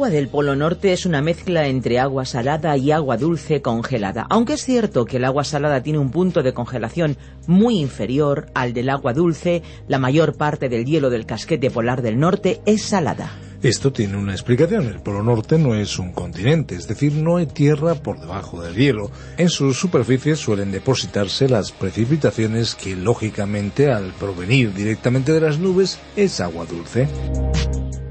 [0.00, 4.54] Agua del Polo Norte es una mezcla entre agua salada y agua dulce congelada, aunque
[4.54, 8.88] es cierto que el agua salada tiene un punto de congelación muy inferior al del
[8.88, 13.30] agua dulce, la mayor parte del hielo del casquete polar del norte es salada.
[13.62, 14.86] Esto tiene una explicación.
[14.86, 18.76] El Polo Norte no es un continente, es decir, no hay tierra por debajo del
[18.76, 19.10] hielo.
[19.36, 25.98] En sus superficies suelen depositarse las precipitaciones que, lógicamente, al provenir directamente de las nubes,
[26.16, 27.06] es agua dulce.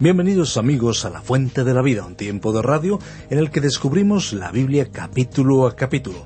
[0.02, 3.60] Bienvenidos amigos a La Fuente de la Vida, un tiempo de radio en el que
[3.60, 6.26] descubrimos la Biblia capítulo a capítulo.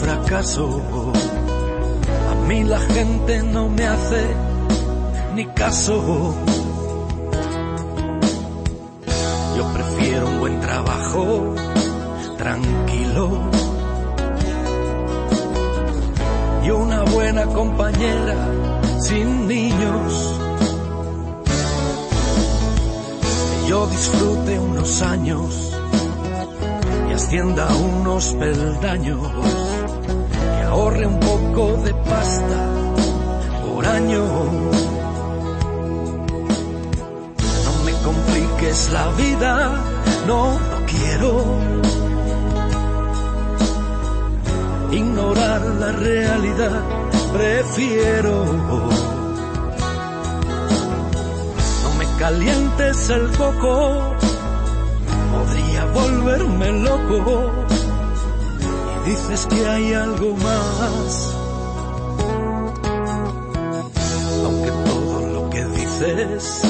[0.00, 0.82] Fracaso.
[2.30, 4.22] A mí la gente no me hace
[5.34, 6.34] ni caso.
[9.56, 11.54] Yo prefiero un buen trabajo
[12.38, 13.50] tranquilo
[16.64, 18.36] y una buena compañera
[19.00, 20.36] sin niños.
[23.50, 25.70] Que yo disfrute unos años
[27.08, 29.20] y ascienda unos peldaños,
[30.80, 32.58] ahorre un poco de pasta
[33.66, 34.24] por año.
[37.66, 39.52] No me compliques la vida,
[40.26, 41.30] no, no quiero
[44.90, 46.82] ignorar la realidad,
[47.32, 48.44] prefiero.
[51.82, 54.16] No me calientes el coco,
[55.32, 57.69] podría volverme loco.
[59.10, 61.34] Dices que hay algo más.
[64.44, 66.62] Aunque todo lo que dices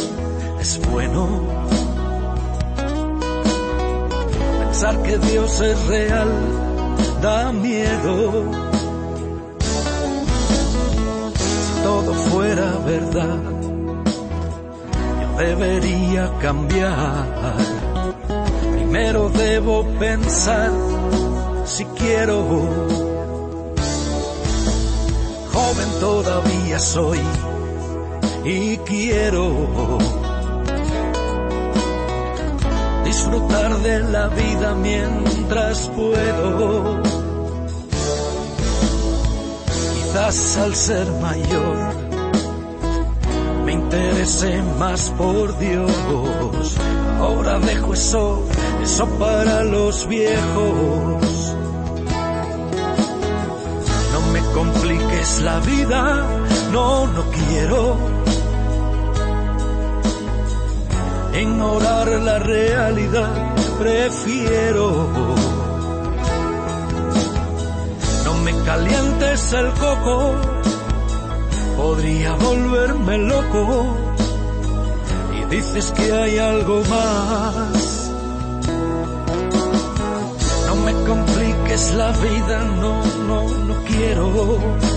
[0.59, 1.29] es bueno.
[4.59, 6.33] Pensar que Dios es real
[7.21, 8.45] da miedo.
[11.37, 13.39] Si todo fuera verdad,
[15.21, 17.27] yo debería cambiar.
[18.73, 20.71] Primero debo pensar
[21.71, 22.37] si quiero.
[25.53, 27.21] Joven todavía soy
[28.45, 29.99] y quiero
[33.05, 37.03] disfrutar de la vida mientras puedo.
[39.95, 41.95] Quizás al ser mayor
[43.65, 46.77] me interese más por Dios.
[47.21, 48.43] Ahora dejo eso,
[48.83, 51.50] eso para los viejos.
[54.55, 56.27] Compliques la vida,
[56.73, 58.21] no, no quiero
[61.39, 65.09] ignorar la realidad, prefiero.
[68.25, 70.35] No me calientes el coco,
[71.77, 73.97] podría volverme loco.
[75.39, 77.90] Y dices que hay algo más.
[81.95, 84.91] La vida, no quiero.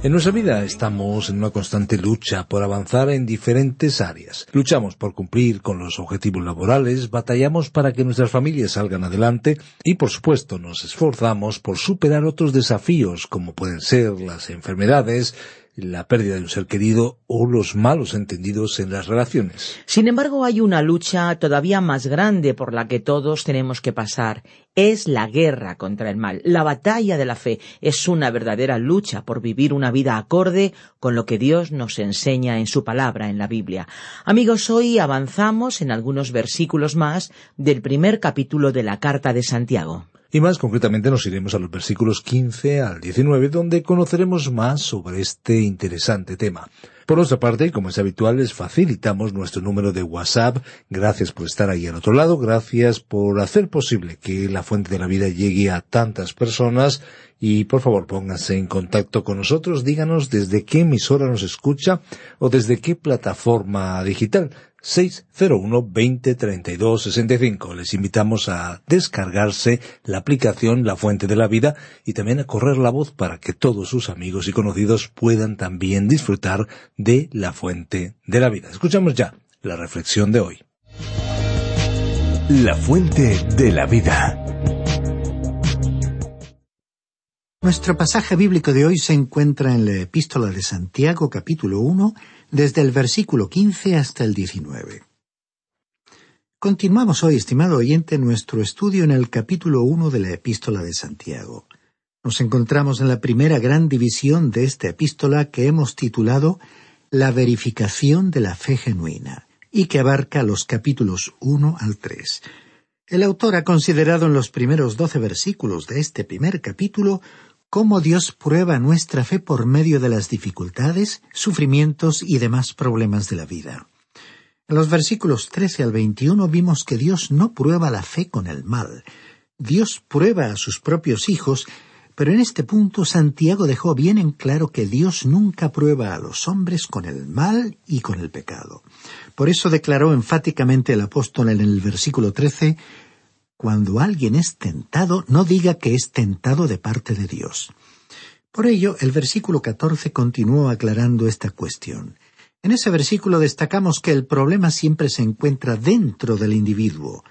[0.00, 4.46] En nuestra vida estamos en una constante lucha por avanzar en diferentes áreas.
[4.52, 9.96] Luchamos por cumplir con los objetivos laborales, batallamos para que nuestras familias salgan adelante y
[9.96, 15.34] por supuesto nos esforzamos por superar otros desafíos como pueden ser las enfermedades,
[15.78, 19.76] la pérdida de un ser querido o los malos entendidos en las relaciones.
[19.86, 24.42] Sin embargo, hay una lucha todavía más grande por la que todos tenemos que pasar.
[24.74, 26.40] Es la guerra contra el mal.
[26.44, 31.14] La batalla de la fe es una verdadera lucha por vivir una vida acorde con
[31.14, 33.86] lo que Dios nos enseña en su palabra en la Biblia.
[34.24, 40.06] Amigos, hoy avanzamos en algunos versículos más del primer capítulo de la carta de Santiago.
[40.30, 45.22] Y más concretamente nos iremos a los versículos 15 al 19, donde conoceremos más sobre
[45.22, 46.68] este interesante tema.
[47.06, 50.58] Por nuestra parte, como es habitual, les facilitamos nuestro número de WhatsApp.
[50.90, 54.98] Gracias por estar ahí al otro lado, gracias por hacer posible que la fuente de
[54.98, 57.00] la vida llegue a tantas personas
[57.40, 62.02] y por favor pónganse en contacto con nosotros, díganos desde qué emisora nos escucha
[62.38, 64.50] o desde qué plataforma digital.
[64.80, 67.74] 601 20 32 65.
[67.74, 72.78] Les invitamos a descargarse la aplicación La Fuente de la Vida y también a correr
[72.78, 76.66] la voz para que todos sus amigos y conocidos puedan también disfrutar
[76.96, 78.70] de La Fuente de la Vida.
[78.70, 80.58] Escuchamos ya la reflexión de hoy.
[82.48, 84.44] La Fuente de la Vida.
[87.60, 92.14] Nuestro pasaje bíblico de hoy se encuentra en la epístola de Santiago capítulo 1
[92.50, 95.02] desde el versículo 15 hasta el 19.
[96.58, 101.66] Continuamos hoy, estimado oyente, nuestro estudio en el capítulo 1 de la epístola de Santiago.
[102.24, 106.58] Nos encontramos en la primera gran división de esta epístola que hemos titulado
[107.10, 112.42] La verificación de la fe genuina y que abarca los capítulos 1 al 3.
[113.06, 117.22] El autor ha considerado en los primeros doce versículos de este primer capítulo
[117.70, 123.36] cómo Dios prueba nuestra fe por medio de las dificultades, sufrimientos y demás problemas de
[123.36, 123.88] la vida.
[124.68, 128.64] En los versículos 13 al 21 vimos que Dios no prueba la fe con el
[128.64, 129.04] mal.
[129.58, 131.66] Dios prueba a sus propios hijos,
[132.14, 136.48] pero en este punto Santiago dejó bien en claro que Dios nunca prueba a los
[136.48, 138.82] hombres con el mal y con el pecado.
[139.34, 142.76] Por eso declaró enfáticamente el apóstol en el versículo 13
[143.58, 147.72] cuando alguien es tentado, no diga que es tentado de parte de Dios.
[148.52, 152.16] Por ello, el versículo 14 continuó aclarando esta cuestión.
[152.62, 157.24] En ese versículo destacamos que el problema siempre se encuentra dentro del individuo.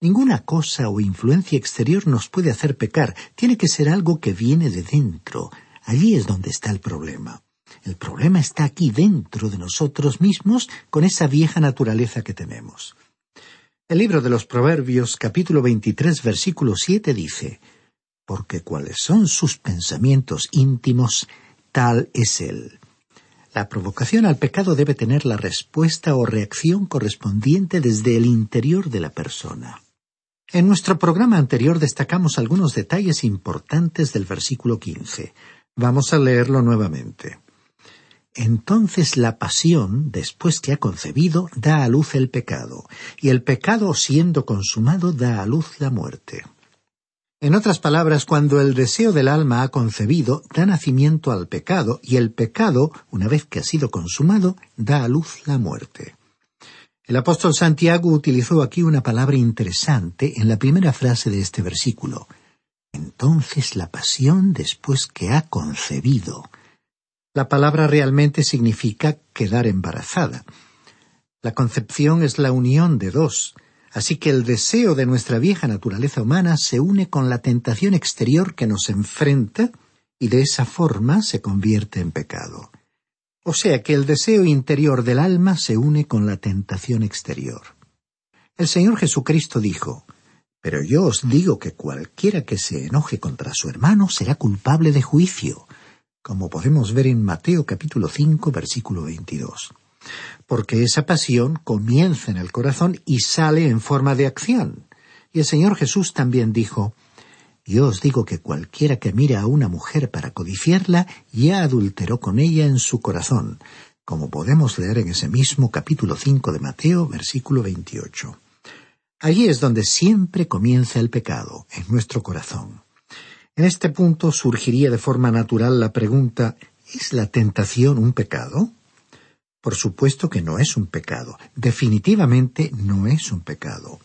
[0.00, 4.70] Ninguna cosa o influencia exterior nos puede hacer pecar, tiene que ser algo que viene
[4.70, 5.50] de dentro.
[5.82, 7.42] Allí es donde está el problema.
[7.82, 12.94] El problema está aquí dentro de nosotros mismos con esa vieja naturaleza que tenemos.
[13.86, 17.60] El libro de los Proverbios capítulo 23 versículo 7 dice,
[18.24, 21.28] Porque cuáles son sus pensamientos íntimos,
[21.70, 22.80] tal es él.
[23.52, 29.00] La provocación al pecado debe tener la respuesta o reacción correspondiente desde el interior de
[29.00, 29.82] la persona.
[30.50, 35.34] En nuestro programa anterior destacamos algunos detalles importantes del versículo 15.
[35.76, 37.43] Vamos a leerlo nuevamente.
[38.34, 42.84] Entonces la pasión, después que ha concebido, da a luz el pecado,
[43.20, 46.44] y el pecado, siendo consumado, da a luz la muerte.
[47.40, 52.16] En otras palabras, cuando el deseo del alma ha concebido, da nacimiento al pecado, y
[52.16, 56.16] el pecado, una vez que ha sido consumado, da a luz la muerte.
[57.06, 62.26] El apóstol Santiago utilizó aquí una palabra interesante en la primera frase de este versículo.
[62.92, 66.48] Entonces la pasión, después que ha concebido,
[67.36, 70.44] La palabra realmente significa quedar embarazada.
[71.42, 73.56] La concepción es la unión de dos,
[73.90, 78.54] así que el deseo de nuestra vieja naturaleza humana se une con la tentación exterior
[78.54, 79.72] que nos enfrenta
[80.16, 82.70] y de esa forma se convierte en pecado.
[83.42, 87.62] O sea que el deseo interior del alma se une con la tentación exterior.
[88.56, 90.06] El Señor Jesucristo dijo,
[90.62, 95.02] Pero yo os digo que cualquiera que se enoje contra su hermano será culpable de
[95.02, 95.66] juicio,
[96.24, 99.74] como podemos ver en Mateo capítulo 5 versículo 22.
[100.46, 104.86] Porque esa pasión comienza en el corazón y sale en forma de acción.
[105.34, 106.94] Y el Señor Jesús también dijo,
[107.66, 112.38] yo os digo que cualquiera que mira a una mujer para codiciarla ya adulteró con
[112.38, 113.58] ella en su corazón,
[114.06, 118.38] como podemos leer en ese mismo capítulo 5 de Mateo, versículo 28.
[119.20, 122.83] Allí es donde siempre comienza el pecado, en nuestro corazón.
[123.56, 126.56] En este punto surgiría de forma natural la pregunta
[126.92, 128.70] ¿Es la tentación un pecado?
[129.62, 131.38] Por supuesto que no es un pecado.
[131.56, 134.00] Definitivamente no es un pecado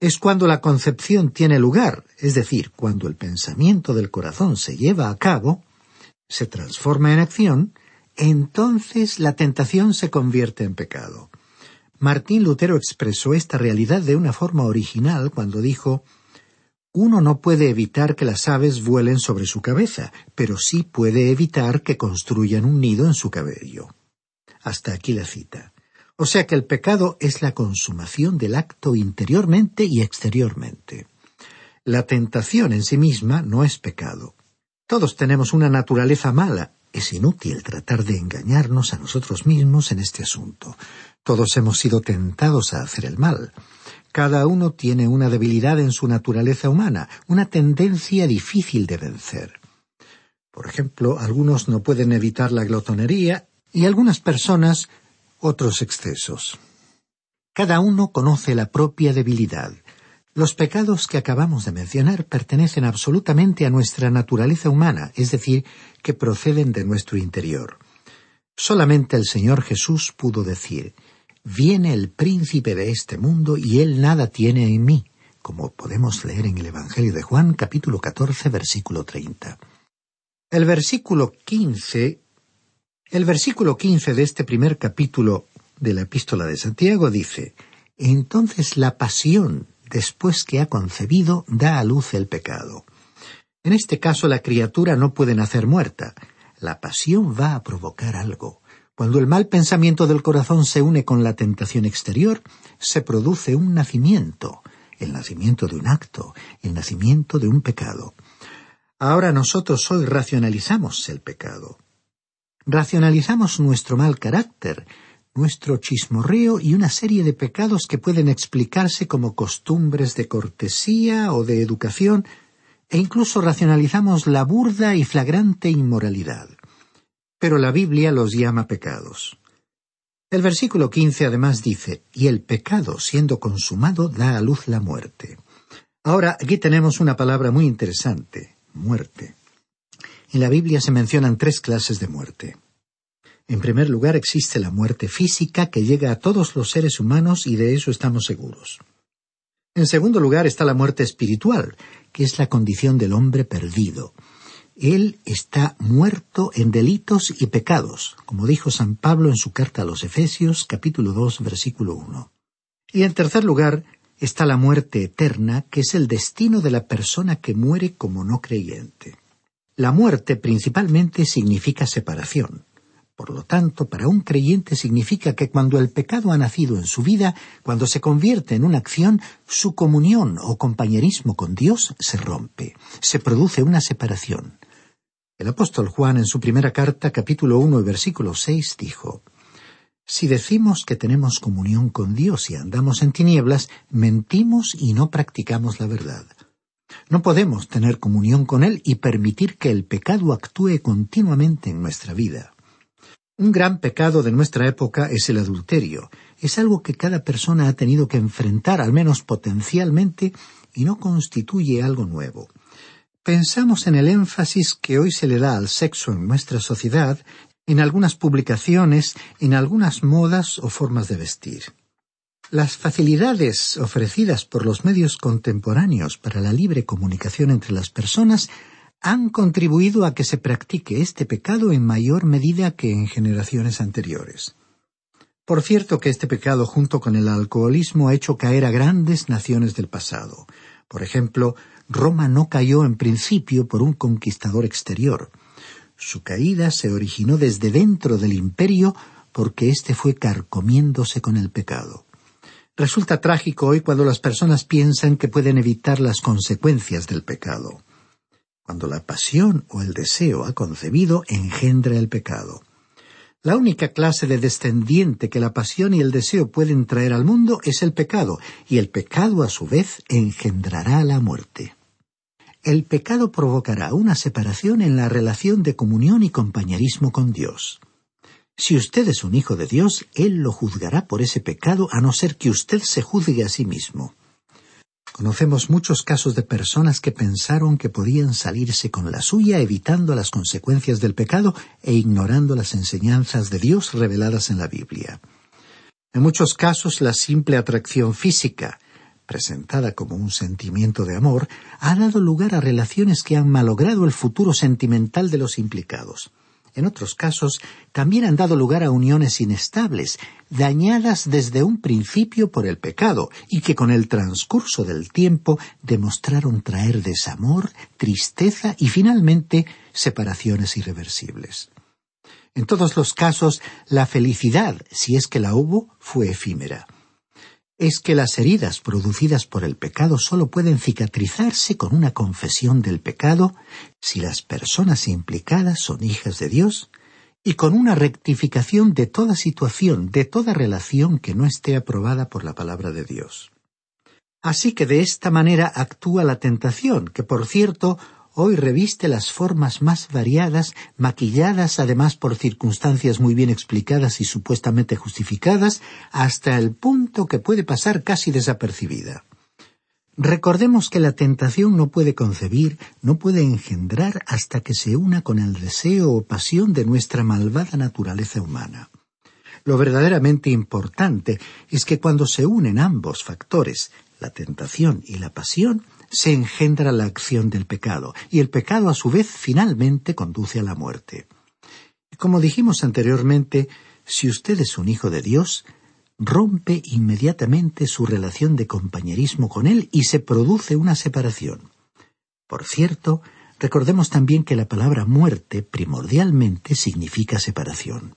[0.00, 5.08] es cuando la concepción tiene lugar, es decir, cuando el pensamiento del corazón se lleva
[5.08, 5.62] a cabo,
[6.28, 7.72] se transforma en acción,
[8.16, 11.30] entonces la tentación se convierte en pecado.
[11.98, 16.04] Martín Lutero expresó esta realidad de una forma original cuando dijo
[16.98, 21.82] Uno no puede evitar que las aves vuelen sobre su cabeza, pero sí puede evitar
[21.82, 23.88] que construyan un nido en su cabello.
[24.62, 25.74] Hasta aquí la cita.
[26.16, 31.06] O sea que el pecado es la consumación del acto interiormente y exteriormente.
[31.84, 34.34] La tentación en sí misma no es pecado.
[34.86, 36.72] Todos tenemos una naturaleza mala.
[36.94, 40.74] Es inútil tratar de engañarnos a nosotros mismos en este asunto.
[41.22, 43.52] Todos hemos sido tentados a hacer el mal.
[44.16, 49.60] Cada uno tiene una debilidad en su naturaleza humana, una tendencia difícil de vencer.
[50.50, 54.88] Por ejemplo, algunos no pueden evitar la glotonería y algunas personas
[55.38, 56.58] otros excesos.
[57.52, 59.74] Cada uno conoce la propia debilidad.
[60.32, 65.66] Los pecados que acabamos de mencionar pertenecen absolutamente a nuestra naturaleza humana, es decir,
[66.02, 67.76] que proceden de nuestro interior.
[68.56, 70.94] Solamente el Señor Jesús pudo decir,
[71.48, 75.04] Viene el príncipe de este mundo y él nada tiene en mí,
[75.42, 79.56] como podemos leer en el Evangelio de Juan capítulo 14 versículo 30.
[80.50, 82.20] El versículo 15
[83.12, 85.46] el versículo quince de este primer capítulo
[85.78, 87.54] de la epístola de Santiago dice
[87.96, 92.84] Entonces la pasión, después que ha concebido, da a luz el pecado.
[93.62, 96.16] En este caso la criatura no puede nacer muerta.
[96.58, 98.62] La pasión va a provocar algo.
[98.96, 102.42] Cuando el mal pensamiento del corazón se une con la tentación exterior,
[102.78, 104.62] se produce un nacimiento,
[104.98, 108.14] el nacimiento de un acto, el nacimiento de un pecado.
[108.98, 111.78] Ahora nosotros hoy racionalizamos el pecado
[112.66, 114.86] racionalizamos nuestro mal carácter,
[115.34, 121.44] nuestro chismorreo y una serie de pecados que pueden explicarse como costumbres de cortesía o
[121.44, 122.26] de educación,
[122.88, 126.48] e incluso racionalizamos la burda y flagrante inmoralidad.
[127.38, 129.38] Pero la Biblia los llama pecados.
[130.30, 135.38] El versículo quince además dice, y el pecado, siendo consumado, da a luz la muerte.
[136.02, 139.34] Ahora, aquí tenemos una palabra muy interesante, muerte.
[140.32, 142.56] En la Biblia se mencionan tres clases de muerte.
[143.48, 147.54] En primer lugar existe la muerte física que llega a todos los seres humanos y
[147.54, 148.80] de eso estamos seguros.
[149.76, 151.76] En segundo lugar está la muerte espiritual,
[152.10, 154.14] que es la condición del hombre perdido.
[154.78, 159.84] Él está muerto en delitos y pecados, como dijo San Pablo en su carta a
[159.86, 162.30] los Efesios capítulo 2 versículo 1.
[162.92, 163.84] Y en tercer lugar
[164.18, 168.42] está la muerte eterna, que es el destino de la persona que muere como no
[168.42, 169.16] creyente.
[169.76, 172.66] La muerte principalmente significa separación.
[173.14, 177.02] Por lo tanto, para un creyente significa que cuando el pecado ha nacido en su
[177.02, 182.76] vida, cuando se convierte en una acción, su comunión o compañerismo con Dios se rompe,
[183.00, 184.58] se produce una separación.
[185.38, 189.22] El apóstol Juan en su primera carta, capítulo 1 y versículo 6, dijo,
[190.06, 195.78] Si decimos que tenemos comunión con Dios y andamos en tinieblas, mentimos y no practicamos
[195.78, 196.24] la verdad.
[197.10, 202.14] No podemos tener comunión con Él y permitir que el pecado actúe continuamente en nuestra
[202.14, 202.54] vida.
[203.36, 206.08] Un gran pecado de nuestra época es el adulterio.
[206.38, 210.32] Es algo que cada persona ha tenido que enfrentar, al menos potencialmente,
[210.72, 212.48] y no constituye algo nuevo.
[213.26, 217.18] Pensamos en el énfasis que hoy se le da al sexo en nuestra sociedad,
[217.66, 221.64] en algunas publicaciones, en algunas modas o formas de vestir.
[222.52, 228.48] Las facilidades ofrecidas por los medios contemporáneos para la libre comunicación entre las personas
[229.00, 234.54] han contribuido a que se practique este pecado en mayor medida que en generaciones anteriores.
[235.44, 239.74] Por cierto que este pecado junto con el alcoholismo ha hecho caer a grandes naciones
[239.74, 240.46] del pasado.
[240.86, 241.56] Por ejemplo,
[241.88, 245.30] Roma no cayó en principio por un conquistador exterior.
[245.96, 248.94] Su caída se originó desde dentro del imperio
[249.32, 252.06] porque éste fue carcomiéndose con el pecado.
[252.76, 257.82] Resulta trágico hoy cuando las personas piensan que pueden evitar las consecuencias del pecado.
[258.62, 262.62] Cuando la pasión o el deseo ha concebido, engendra el pecado.
[263.42, 267.60] La única clase de descendiente que la pasión y el deseo pueden traer al mundo
[267.62, 271.75] es el pecado, y el pecado a su vez engendrará la muerte.
[272.66, 277.78] El pecado provocará una separación en la relación de comunión y compañerismo con Dios.
[278.56, 282.12] Si usted es un hijo de Dios, Él lo juzgará por ese pecado a no
[282.12, 284.16] ser que usted se juzgue a sí mismo.
[285.12, 290.32] Conocemos muchos casos de personas que pensaron que podían salirse con la suya evitando las
[290.32, 291.54] consecuencias del pecado
[291.84, 295.20] e ignorando las enseñanzas de Dios reveladas en la Biblia.
[296.12, 298.80] En muchos casos la simple atracción física,
[299.26, 301.48] presentada como un sentimiento de amor,
[301.80, 306.32] ha dado lugar a relaciones que han malogrado el futuro sentimental de los implicados
[306.76, 307.60] en otros casos,
[307.92, 310.18] también han dado lugar a uniones inestables,
[310.50, 316.62] dañadas desde un principio por el pecado, y que con el transcurso del tiempo demostraron
[316.62, 321.70] traer desamor, tristeza y finalmente separaciones irreversibles.
[322.54, 326.86] En todos los casos, la felicidad, si es que la hubo, fue efímera
[327.78, 333.00] es que las heridas producidas por el pecado sólo pueden cicatrizarse con una confesión del
[333.00, 333.54] pecado
[334.00, 336.90] si las personas implicadas son hijas de Dios
[337.44, 342.44] y con una rectificación de toda situación, de toda relación que no esté aprobada por
[342.44, 343.52] la palabra de Dios.
[344.42, 347.98] Así que de esta manera actúa la tentación, que por cierto
[348.38, 354.94] hoy reviste las formas más variadas, maquilladas además por circunstancias muy bien explicadas y supuestamente
[354.94, 355.80] justificadas,
[356.12, 359.24] hasta el punto que puede pasar casi desapercibida.
[360.18, 365.38] Recordemos que la tentación no puede concebir, no puede engendrar hasta que se una con
[365.38, 368.90] el deseo o pasión de nuestra malvada naturaleza humana.
[369.64, 375.84] Lo verdaderamente importante es que cuando se unen ambos factores, la tentación y la pasión,
[376.10, 380.62] se engendra la acción del pecado, y el pecado a su vez finalmente conduce a
[380.62, 381.26] la muerte.
[382.18, 383.68] Como dijimos anteriormente,
[384.04, 385.64] si usted es un hijo de Dios,
[386.18, 391.70] rompe inmediatamente su relación de compañerismo con Él y se produce una separación.
[392.46, 393.20] Por cierto,
[393.58, 398.16] recordemos también que la palabra muerte primordialmente significa separación.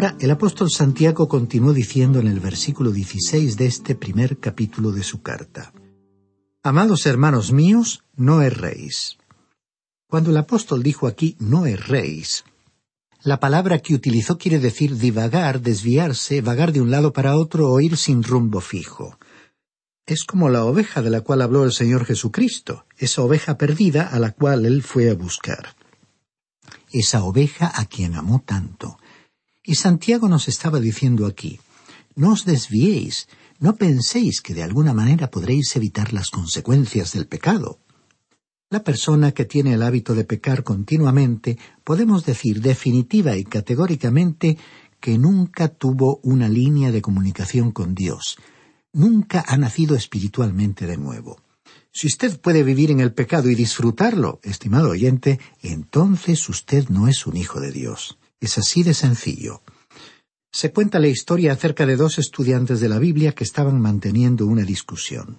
[0.00, 5.20] El apóstol Santiago continuó diciendo en el versículo 16 de este primer capítulo de su
[5.20, 5.74] carta.
[6.62, 9.18] Amados hermanos míos, no erréis.
[10.08, 12.44] Cuando el apóstol dijo aquí no erréis,
[13.22, 17.78] la palabra que utilizó quiere decir divagar, desviarse, vagar de un lado para otro o
[17.78, 19.18] ir sin rumbo fijo.
[20.06, 24.18] Es como la oveja de la cual habló el Señor Jesucristo, esa oveja perdida a
[24.18, 25.76] la cual Él fue a buscar.
[26.90, 28.96] Esa oveja a quien amó tanto,
[29.62, 31.60] y Santiago nos estaba diciendo aquí,
[32.14, 37.78] no os desviéis, no penséis que de alguna manera podréis evitar las consecuencias del pecado.
[38.70, 44.56] La persona que tiene el hábito de pecar continuamente, podemos decir definitiva y categóricamente
[45.00, 48.38] que nunca tuvo una línea de comunicación con Dios,
[48.92, 51.40] nunca ha nacido espiritualmente de nuevo.
[51.92, 57.26] Si usted puede vivir en el pecado y disfrutarlo, estimado oyente, entonces usted no es
[57.26, 58.19] un hijo de Dios.
[58.40, 59.62] Es así de sencillo.
[60.50, 64.62] Se cuenta la historia acerca de dos estudiantes de la Biblia que estaban manteniendo una
[64.62, 65.38] discusión.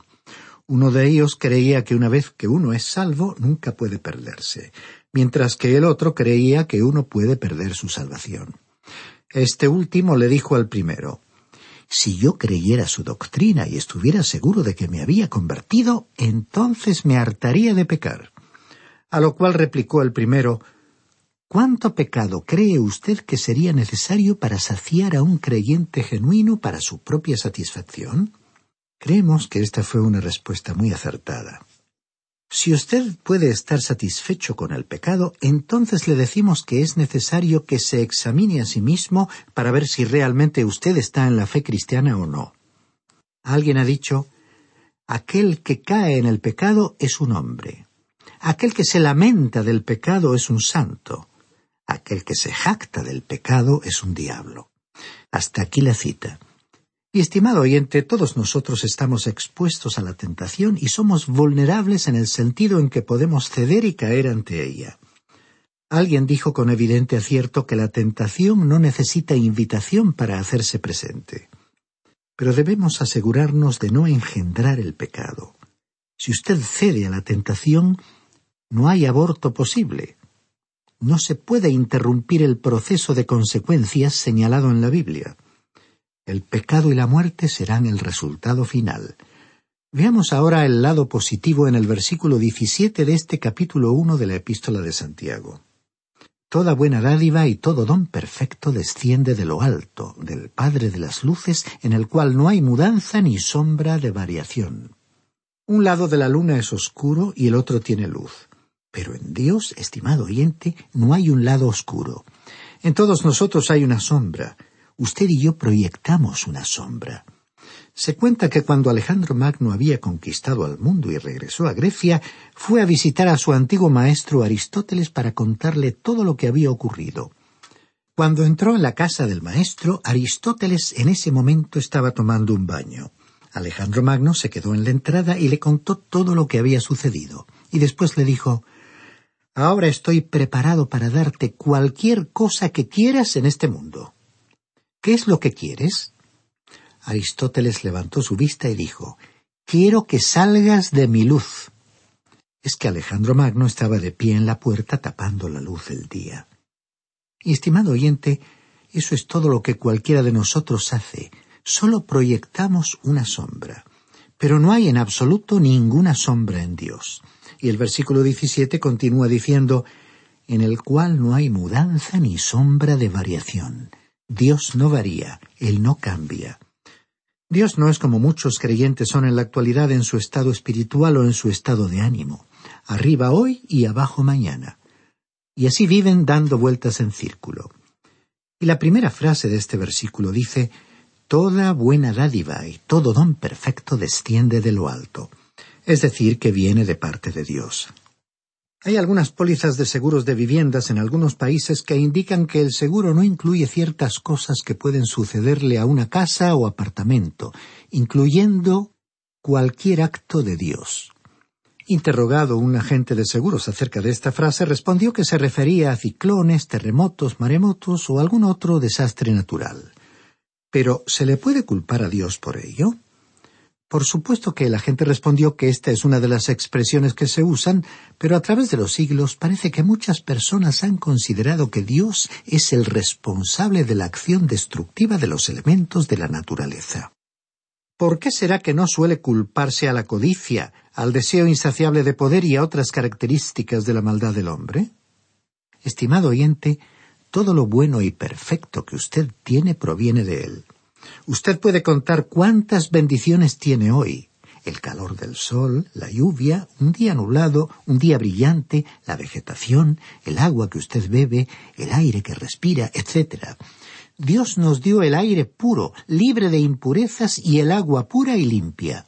[0.68, 4.72] Uno de ellos creía que una vez que uno es salvo nunca puede perderse,
[5.12, 8.56] mientras que el otro creía que uno puede perder su salvación.
[9.30, 11.22] Este último le dijo al primero
[11.90, 17.18] Si yo creyera su doctrina y estuviera seguro de que me había convertido, entonces me
[17.18, 18.32] hartaría de pecar.
[19.10, 20.62] A lo cual replicó el primero
[21.54, 27.00] ¿Cuánto pecado cree usted que sería necesario para saciar a un creyente genuino para su
[27.00, 28.32] propia satisfacción?
[28.98, 31.68] Creemos que esta fue una respuesta muy acertada.
[32.50, 37.80] Si usted puede estar satisfecho con el pecado, entonces le decimos que es necesario que
[37.80, 42.18] se examine a sí mismo para ver si realmente usted está en la fe cristiana
[42.18, 42.54] o no.
[43.44, 44.26] Alguien ha dicho,
[45.06, 47.88] aquel que cae en el pecado es un hombre.
[48.40, 51.28] Aquel que se lamenta del pecado es un santo.
[51.92, 54.72] Aquel que se jacta del pecado es un diablo.
[55.32, 56.40] Hasta aquí la cita.
[57.14, 62.28] Y estimado oyente, todos nosotros estamos expuestos a la tentación y somos vulnerables en el
[62.28, 64.98] sentido en que podemos ceder y caer ante ella.
[65.90, 71.50] Alguien dijo con evidente acierto que la tentación no necesita invitación para hacerse presente.
[72.38, 75.58] Pero debemos asegurarnos de no engendrar el pecado.
[76.18, 77.98] Si usted cede a la tentación,
[78.70, 80.16] no hay aborto posible.
[81.02, 85.36] No se puede interrumpir el proceso de consecuencias señalado en la Biblia.
[86.28, 89.16] El pecado y la muerte serán el resultado final.
[89.92, 94.36] Veamos ahora el lado positivo en el versículo 17 de este capítulo 1 de la
[94.36, 95.62] epístola de Santiago.
[96.50, 101.24] Toda buena dádiva y todo don perfecto desciende de lo alto, del Padre de las
[101.24, 104.96] Luces, en el cual no hay mudanza ni sombra de variación.
[105.66, 108.50] Un lado de la luna es oscuro y el otro tiene luz.
[108.92, 112.26] Pero en Dios, estimado oyente, no hay un lado oscuro.
[112.84, 114.58] En todos nosotros hay una sombra,
[114.98, 117.26] usted y yo proyectamos una sombra.
[117.94, 122.22] Se cuenta que cuando Alejandro Magno había conquistado al mundo y regresó a Grecia,
[122.56, 127.32] fue a visitar a su antiguo maestro Aristóteles para contarle todo lo que había ocurrido.
[128.16, 133.12] Cuando entró en la casa del maestro, Aristóteles en ese momento estaba tomando un baño.
[133.54, 137.48] Alejandro Magno se quedó en la entrada y le contó todo lo que había sucedido,
[137.72, 138.64] y después le dijo
[139.54, 144.14] Ahora estoy preparado para darte cualquier cosa que quieras en este mundo.
[145.02, 146.14] ¿Qué es lo que quieres?
[147.02, 149.18] Aristóteles levantó su vista y dijo,
[149.66, 151.72] Quiero que salgas de mi luz.
[152.64, 156.48] Es que Alejandro Magno estaba de pie en la puerta tapando la luz del día.
[157.44, 158.40] Y estimado oyente,
[158.92, 161.32] eso es todo lo que cualquiera de nosotros hace.
[161.64, 163.84] Solo proyectamos una sombra.
[164.38, 167.22] Pero no hay en absoluto ninguna sombra en Dios.
[167.62, 169.86] Y el versículo 17 continúa diciendo,
[170.48, 173.92] en el cual no hay mudanza ni sombra de variación.
[174.28, 176.60] Dios no varía, Él no cambia.
[177.50, 181.24] Dios no es como muchos creyentes son en la actualidad en su estado espiritual o
[181.24, 182.48] en su estado de ánimo,
[182.86, 184.80] arriba hoy y abajo mañana.
[185.56, 187.70] Y así viven dando vueltas en círculo.
[188.60, 190.72] Y la primera frase de este versículo dice,
[191.28, 195.30] Toda buena dádiva y todo don perfecto desciende de lo alto,
[195.92, 197.90] es decir, que viene de parte de Dios.
[198.84, 203.14] Hay algunas pólizas de seguros de viviendas en algunos países que indican que el seguro
[203.14, 207.52] no incluye ciertas cosas que pueden sucederle a una casa o apartamento,
[207.92, 208.92] incluyendo
[209.42, 211.12] cualquier acto de Dios.
[211.86, 216.68] Interrogado un agente de seguros acerca de esta frase, respondió que se refería a ciclones,
[216.68, 219.92] terremotos, maremotos o algún otro desastre natural.
[220.72, 222.96] Pero ¿se le puede culpar a Dios por ello?
[223.92, 227.44] Por supuesto que la gente respondió que esta es una de las expresiones que se
[227.44, 227.84] usan,
[228.18, 232.72] pero a través de los siglos parece que muchas personas han considerado que Dios es
[232.72, 237.12] el responsable de la acción destructiva de los elementos de la naturaleza.
[237.98, 242.46] ¿Por qué será que no suele culparse a la codicia, al deseo insaciable de poder
[242.46, 244.92] y a otras características de la maldad del hombre?
[245.84, 246.80] Estimado oyente,
[247.30, 250.66] todo lo bueno y perfecto que usted tiene proviene de él.
[251.26, 254.30] Usted puede contar cuántas bendiciones tiene hoy.
[254.64, 260.38] El calor del sol, la lluvia, un día nublado, un día brillante, la vegetación, el
[260.38, 261.48] agua que usted bebe,
[261.78, 263.56] el aire que respira, etc.
[264.18, 269.06] Dios nos dio el aire puro, libre de impurezas y el agua pura y limpia.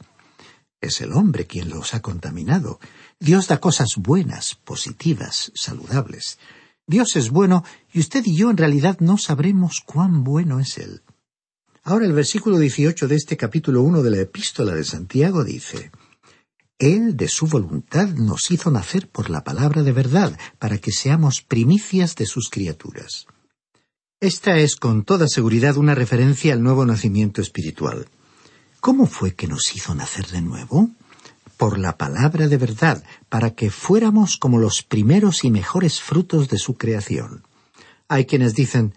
[0.81, 2.79] Es el hombre quien los ha contaminado.
[3.19, 6.39] Dios da cosas buenas, positivas, saludables.
[6.87, 7.63] Dios es bueno
[7.93, 11.01] y usted y yo en realidad no sabremos cuán bueno es Él.
[11.85, 15.91] Ahora el versículo 18 de este capítulo 1 de la epístola de Santiago dice,
[16.79, 21.41] Él de su voluntad nos hizo nacer por la palabra de verdad, para que seamos
[21.41, 23.27] primicias de sus criaturas.
[24.21, 28.07] Esta es con toda seguridad una referencia al nuevo nacimiento espiritual.
[28.79, 30.89] ¿Cómo fue que nos hizo nacer de nuevo?
[31.57, 36.59] Por la palabra de verdad, para que fuéramos como los primeros y mejores frutos de
[36.59, 37.43] su creación.
[38.07, 38.93] Hay quienes dicen,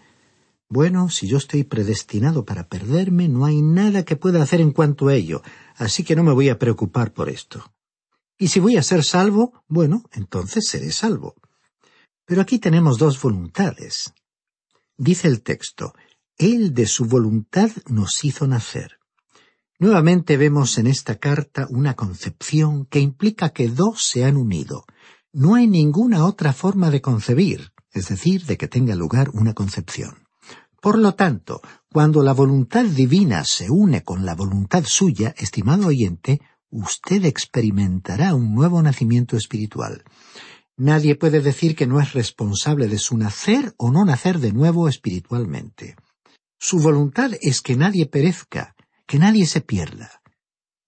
[0.69, 5.07] bueno, si yo estoy predestinado para perderme, no hay nada que pueda hacer en cuanto
[5.07, 5.41] a ello,
[5.75, 7.71] así que no me voy a preocupar por esto.
[8.37, 11.35] Y si voy a ser salvo, bueno, entonces seré salvo.
[12.25, 14.13] Pero aquí tenemos dos voluntades.
[14.97, 15.93] Dice el texto,
[16.37, 18.99] Él de su voluntad nos hizo nacer.
[19.79, 24.85] Nuevamente vemos en esta carta una concepción que implica que dos se han unido.
[25.31, 30.26] No hay ninguna otra forma de concebir, es decir, de que tenga lugar una concepción.
[30.81, 31.61] Por lo tanto,
[31.91, 38.53] cuando la voluntad divina se une con la voluntad suya, estimado oyente, usted experimentará un
[38.53, 40.03] nuevo nacimiento espiritual.
[40.75, 44.87] Nadie puede decir que no es responsable de su nacer o no nacer de nuevo
[44.87, 45.95] espiritualmente.
[46.59, 48.75] Su voluntad es que nadie perezca,
[49.07, 50.21] que nadie se pierda.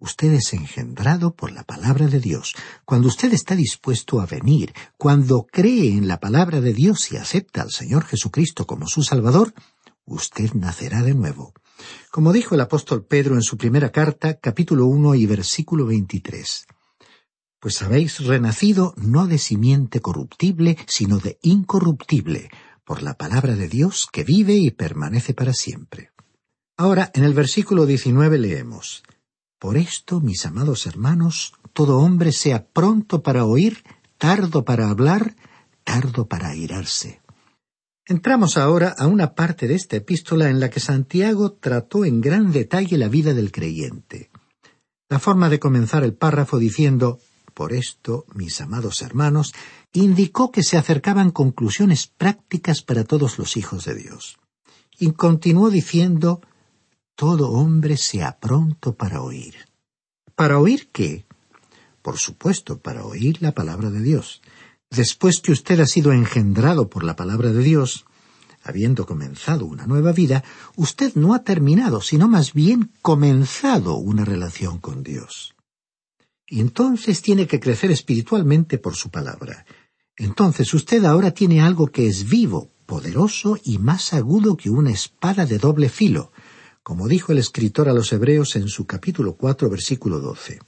[0.01, 2.55] Usted es engendrado por la palabra de Dios.
[2.85, 7.61] Cuando usted está dispuesto a venir, cuando cree en la palabra de Dios y acepta
[7.61, 9.53] al Señor Jesucristo como su Salvador,
[10.15, 11.53] usted nacerá de nuevo.
[12.11, 16.67] Como dijo el apóstol Pedro en su primera carta, capítulo 1 y versículo 23
[17.59, 22.49] pues habéis renacido no de simiente corruptible, sino de incorruptible,
[22.85, 26.11] por la palabra de Dios que vive y permanece para siempre.
[26.77, 29.03] Ahora, en el versículo 19 leemos,
[29.59, 33.83] Por esto, mis amados hermanos, todo hombre sea pronto para oír,
[34.17, 35.35] tardo para hablar,
[35.83, 37.18] tardo para airarse.
[38.09, 42.51] Entramos ahora a una parte de esta epístola en la que Santiago trató en gran
[42.51, 44.31] detalle la vida del creyente.
[45.09, 47.19] La forma de comenzar el párrafo diciendo
[47.53, 49.53] por esto, mis amados hermanos,
[49.93, 54.39] indicó que se acercaban conclusiones prácticas para todos los hijos de Dios.
[54.97, 56.41] Y continuó diciendo,
[57.13, 59.53] todo hombre sea pronto para oír.
[60.33, 61.27] ¿Para oír qué?
[62.01, 64.41] Por supuesto, para oír la palabra de Dios.
[64.89, 68.05] Después que usted ha sido engendrado por la palabra de Dios,
[68.63, 70.43] habiendo comenzado una nueva vida,
[70.75, 75.55] usted no ha terminado, sino más bien comenzado una relación con Dios.
[76.47, 79.65] Y entonces tiene que crecer espiritualmente por su palabra.
[80.17, 85.45] Entonces usted ahora tiene algo que es vivo, poderoso y más agudo que una espada
[85.45, 86.31] de doble filo,
[86.81, 90.59] como dijo el escritor a los Hebreos en su capítulo cuatro versículo doce.